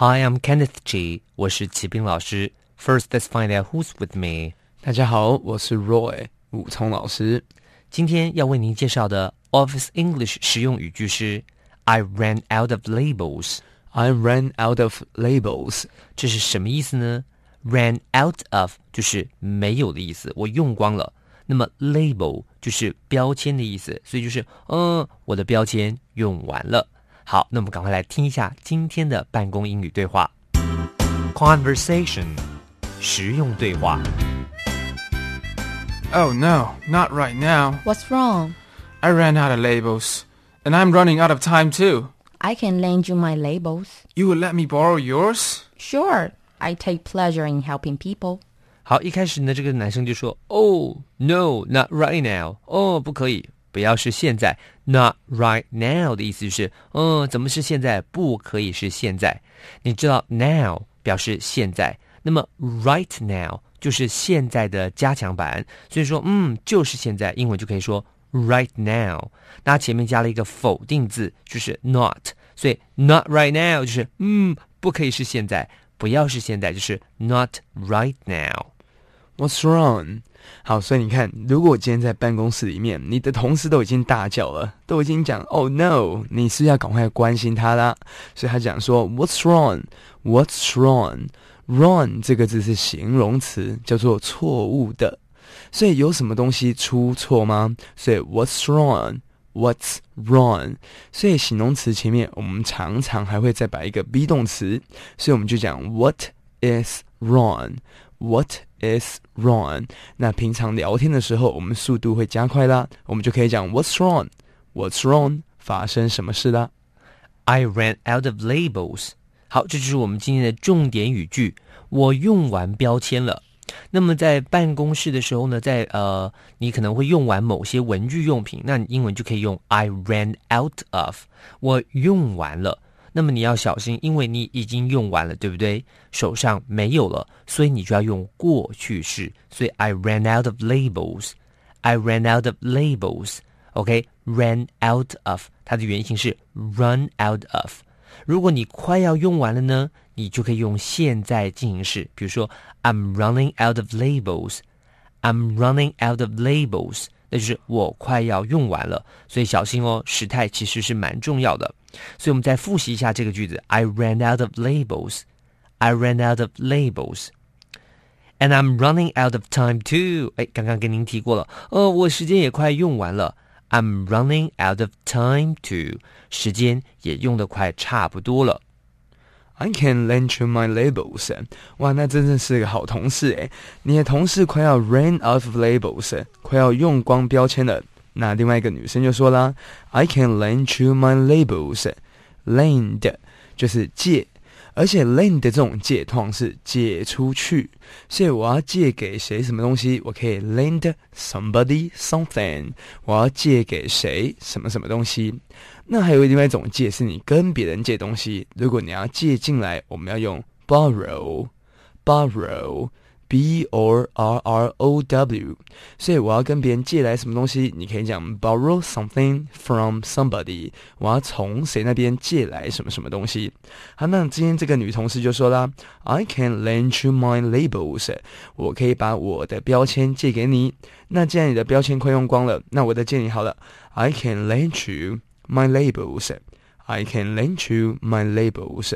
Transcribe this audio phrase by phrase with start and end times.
[0.00, 1.22] Hi, I'm Kenneth Chi.
[1.34, 2.52] 我是齐斌老师。
[2.80, 4.52] First, let's find out who's with me.
[4.80, 7.44] 大家好，我是 Roy 武聪老师。
[7.90, 11.42] 今天要为您介绍的 Office English 实用语句是
[11.82, 13.58] I ran out of labels。
[13.90, 15.86] I ran out of labels。
[16.14, 17.24] 这是什么意思呢
[17.64, 21.12] ？Ran out of 就是没有的意思，我用光了。
[21.44, 26.86] 那么 label 就是标签的意思，所以就是嗯，我的标签用完了。
[27.27, 30.29] 好，那我们赶快来听一下今天的办公英语对话。
[31.33, 32.25] Conversation，
[32.99, 33.99] 实用对话。
[36.13, 37.75] Oh no, not right now.
[37.85, 38.53] What's wrong?
[38.99, 40.21] I ran out of labels.
[40.63, 42.09] And I'm running out of time too.
[42.37, 43.87] I can lend you my labels.
[44.15, 45.61] You will let me borrow yours?
[45.77, 48.39] Sure, I take pleasure in helping people.
[48.83, 52.57] 好，一开始呢，这个男生就说：“Oh no, not right now。
[52.65, 54.56] 哦，不可以， 不要是现在。
[54.84, 58.00] Not right now 的意思就是，嗯，怎么是现在？
[58.00, 59.40] 不可以是现在。
[59.82, 65.66] 你知道 now 表示现在，那么 right now 就是现在的加强版。
[65.90, 68.02] 所以说，嗯，就是现在，英文就可以说
[68.32, 69.30] right now。
[69.62, 78.72] 那前面加了一个否定字，就是 not，所以 not right now 就是，嗯，不可以是现在，不要是现在，就是 not right now。
[79.38, 80.22] What's wrong？
[80.64, 87.94] 好，所以你看，如果我今天在办公室里面，你的同事都已经大叫了，都已经讲 “Oh no”，你是不是要赶快关心他啦。
[88.34, 95.20] 所以他讲说 “What's wrong？”，“What's wrong？”“wrong” 这个字是形容词，叫做错误的。
[95.70, 97.76] 所以有什么东西出错吗？
[97.94, 100.76] 所以 “What's wrong？”“What's wrong？”
[101.12, 104.82] 所以形容词前面我们常常还会再摆一个 be 动词，
[105.16, 106.24] 所以我们就讲 “What
[106.60, 116.70] is wrong？”“What is wrong？” 那平常聊天的时候，我们速度会加快啦，我们就可以讲 “What's wrong？”“What's wrong？” 发生什么事啦
[117.44, 119.10] ？I ran out of labels。
[119.48, 121.54] 好，这就是我们今天的重点语句。
[121.90, 123.42] 我用完标签了。
[123.90, 131.24] 那么在办公室的时候呢，在呃，你可能会用完某些文具用品，那你英文就可以用 I ran out of。
[131.60, 132.78] 我用完了。
[133.18, 135.84] 那么你要小心，因为你已经用完了，对不对？
[136.12, 139.32] 手上没有了，所以你就要用过去式。
[139.50, 141.32] 所以 I ran out of labels。
[141.80, 143.38] I ran out of labels。
[143.72, 147.80] OK，ran out of，它的原型是 run out of。
[148.24, 152.48] 如果你快要用完了呢，你就可以用现在进行式，比如说
[152.84, 154.60] I'm running out of labels。
[155.22, 159.04] I'm running out of labels，那就是我快要用完了。
[159.26, 161.74] 所以小心哦，时态其实是蛮重要的。
[162.18, 165.22] 所以我们再复习一下这个句子：I ran out of labels。
[165.78, 167.28] I ran out of labels。
[168.40, 170.32] And I'm running out of time too。
[170.36, 173.34] 哎，刚刚跟您提过了，呃，我时间也快用完了。
[173.70, 175.98] I'm running out of time too，
[176.30, 178.60] 时间也用得快差不多了。
[179.58, 181.32] I can lend you my labels。
[181.78, 183.50] 哇，那真的是个好同事诶。
[183.82, 187.82] 你的同事快要 run out of labels，快要用光标签了。
[188.14, 189.54] 那另外一个女生就说啦
[189.90, 191.92] ，I can lend you my labels。
[192.46, 193.14] lend
[193.56, 194.26] 就是借，
[194.78, 197.68] 而且 lend 的这种借通常是借出去，
[198.08, 202.70] 所以我要借给谁什么东西，我可以 lend somebody something。
[203.04, 205.34] 我要借给谁什么什么东西。
[205.84, 208.46] 那还有另外一种借，是你跟别人借东西。
[208.54, 212.88] 如果你要借进来，我们要用 borrow，borrow
[213.29, 215.57] borrow，borrow，b o r r o w。
[215.97, 220.71] 所以我要跟别人借来什么东西，你可以讲 borrow something from somebody。
[220.99, 223.51] 我要从谁那边借来什么什么东西。
[223.95, 225.69] 好，那今天这个女同事就说啦，
[226.03, 228.15] I can lend you my labels。
[228.55, 230.73] 我可以把我的标签借给你。
[231.07, 233.57] 那既然你的标签快用光了，那我的借你好了，
[233.93, 236.31] I can lend you。My labels.
[236.85, 238.93] I can lend you my labels.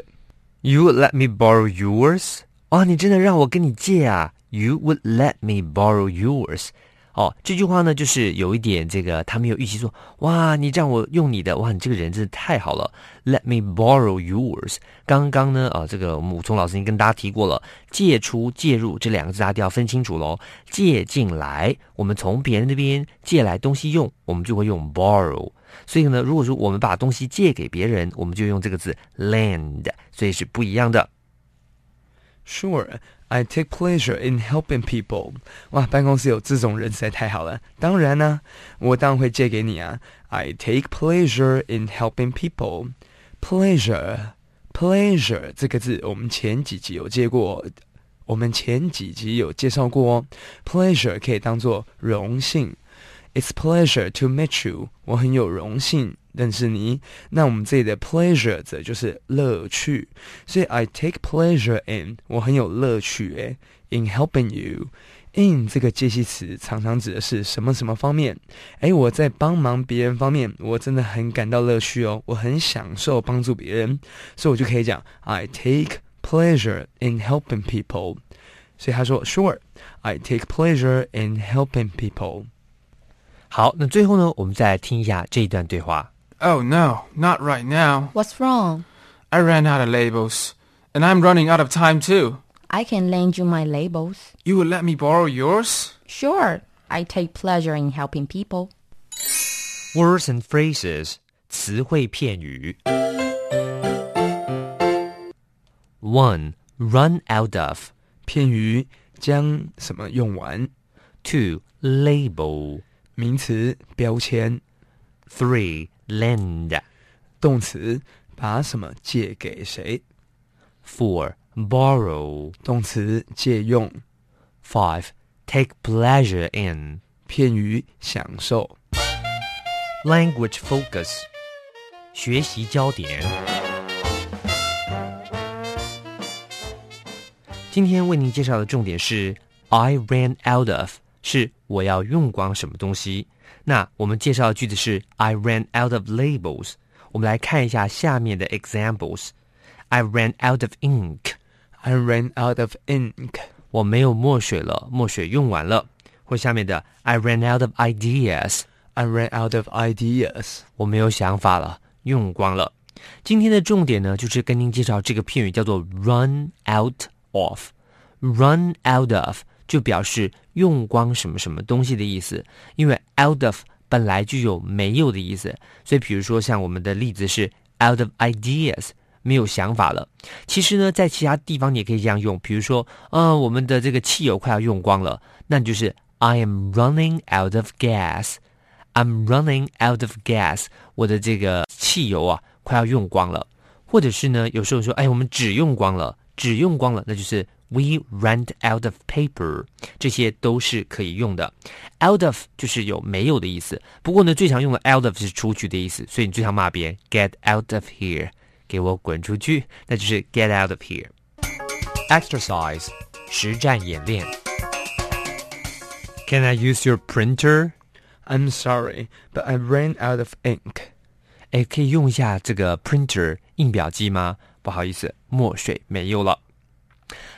[0.62, 2.40] You would let me borrow yours?
[2.73, 6.69] 哦，你真的让我跟你借啊？You would let me borrow yours?
[7.13, 12.91] 哦，这句话呢，就是有一点这个，他没有预期说，哇，你让我用你的，哇，你这个人真的太好了。
[13.27, 14.77] Let me borrow yours。
[15.05, 20.39] 刚刚呢，啊，这个我们武聪老师已经跟大家提过了，借出、借入这两个字，大家都要分清楚喽。
[20.71, 25.53] 借进来，我们从别人那边借来东西用，我们就会用 borrow。
[25.87, 31.07] 所以呢，如果说我们把东西借给别人，我们就用这个字 lend，所以是不一样的。
[32.45, 32.99] Sure,
[33.29, 35.35] I take pleasure in helping people.
[35.71, 37.61] 哇，办公室有这种人实在太好了。
[37.79, 38.41] 当然呢，
[38.79, 40.01] 我当然会借给你啊。
[40.29, 42.91] I take pleasure in helping people.
[43.41, 44.33] Pleasure,
[44.73, 47.65] pleasure 这个字，我们前几集有借过，
[48.27, 50.27] 我们前几集有介绍过哦。
[50.65, 52.75] Pleasure 可以当做荣幸。
[53.35, 54.91] It's pleasure to meet you.
[55.07, 57.01] 我很有荣幸认识你。
[57.31, 60.09] 那我们这里的 pleasure 则就是乐趣，
[60.47, 63.57] 所以 I take pleasure in 我很有乐趣诶
[63.89, 64.89] in helping you。
[65.35, 68.37] in 这个介系词常常指的是什么什么方面？
[68.81, 73.99] 诶，我在帮忙别人方面，我真的很感到乐趣哦，我很享受帮助别人，
[74.37, 78.19] 所以我就可以讲 I take pleasure in helping people。
[78.77, 82.45] 所以他说，Sure，I take pleasure in helping people。
[83.52, 86.12] 好，那最后呢，我们再来听一下这一段对话。
[86.40, 88.10] Oh no, not right now.
[88.14, 88.84] What's wrong?
[89.30, 90.52] I ran out of labels.
[90.94, 92.38] And I'm running out of time too.
[92.68, 94.18] I can lend you my labels.
[94.44, 95.92] You will let me borrow yours?
[96.08, 98.70] Sure, I take pleasure in helping people.
[99.96, 101.16] Words and phrases，
[101.50, 102.78] 词汇片语。
[106.02, 107.92] One, run out of.
[108.26, 108.88] 片语
[109.20, 110.68] 将什么用完？
[111.24, 112.82] Two, label.
[113.15, 114.61] 名词标签
[115.29, 116.81] ，Three, lend.
[117.41, 118.01] 动词
[118.35, 120.03] 把什么借给谁
[120.87, 122.53] ？Four, borrow.
[122.65, 123.91] 动词借用
[124.67, 125.09] ，Five,
[125.47, 127.01] take pleasure in.
[127.27, 128.79] 片于享受。
[130.05, 131.21] Language focus，
[132.13, 133.23] 学习焦点。
[137.71, 139.37] 今天为您介绍的重点是
[139.69, 143.27] I ran out of，是我要用光什么东西。
[143.65, 146.73] 那我们介绍的句子是 I ran out of labels。
[147.13, 149.31] 我们来看一下下面的 examples。
[149.89, 153.35] I ran out of ink，I ran out of ink.
[153.71, 155.87] 我没有墨水了，墨水用完了。
[156.25, 160.61] 或下面的 I ran out of ideas，I ran out of ideas.
[160.77, 162.73] 我没有想法了，用光了。
[163.23, 167.71] 今天的重点呢，就是跟您介绍这个片语叫做 run out of。
[168.21, 169.43] run out of
[169.73, 172.45] 就表示用光什么什么东西的意思，
[172.77, 177.51] 因为 out of 本来就有没有的意思，所以比如说像我们的例子是
[177.83, 178.91] out of ideas。
[179.25, 180.09] 没有想法了。
[180.49, 188.35] 其实呢，在其他地方你也可以这样用，比如说，呃，我们的这个汽油快要用光了，那你就是 I am running out of gas。
[188.95, 190.67] I'm running out of gas，
[190.97, 193.47] 我的这个汽油啊快要用光了。
[193.87, 199.66] 或者是呢，有时候说，哎，我们只用光了，只用光了，那就是 we ran out of paper，
[200.00, 201.54] 这些都是可以用的。
[202.06, 208.30] out of 就是有没有的意思，不过呢，最常用的 out of 是出去的意思，所以你最常骂别人 get out of here，
[208.68, 212.88] 给我滚出去，那就是 get out of here。exercise
[213.30, 214.26] 实战演练。
[216.28, 217.72] Can I use your printer？
[218.26, 220.76] I'm sorry, but I ran out of ink.
[221.52, 224.38] 哎，可以用一下这个 printer 印表机吗？
[224.62, 226.40] 不好意思，墨水没有了。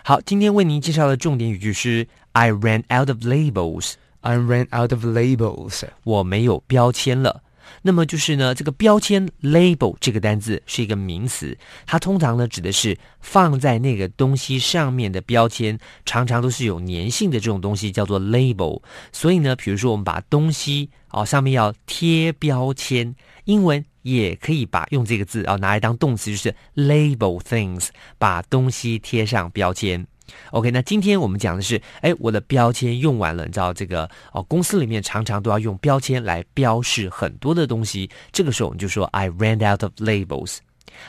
[0.03, 5.85] 好，今天为您介绍的重点语句是 I ran out of labels，I ran out of labels.
[6.05, 7.43] 我没有标签了。
[7.83, 18.83] 那么就是呢，这个标签 label 这个单字是一个名词，它通常呢指的是放在那个东西上面的标签，常常都是有粘性的这种东西叫做 label。
[19.13, 30.07] 所以呢，比如说我们把东西哦上面要贴标签，英文也可以把用这个字啊、哦、拿来当动词，就是 label things，把东西贴上标签。
[30.51, 40.59] OK，那今天我们讲的是，哎，我的标签用完了，你知道这个哦，公司里面常常都要用标签来标示很多的东西，这个时候我们就说 I ran out of labels。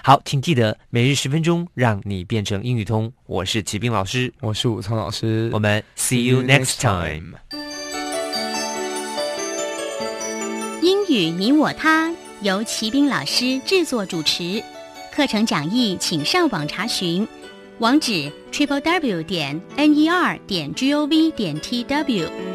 [0.01, 3.11] 好，请记得每日十分钟，让你变成英语通。
[3.27, 7.37] 我是齐兵老师，我是武聪老师，我们 see you next time。
[10.81, 14.63] 英语你我他由齐兵老师制作主持，
[15.13, 17.27] 课程讲义请上网查询，
[17.79, 22.54] 网址 triple w 点 n e r 点 g o v 点 t w。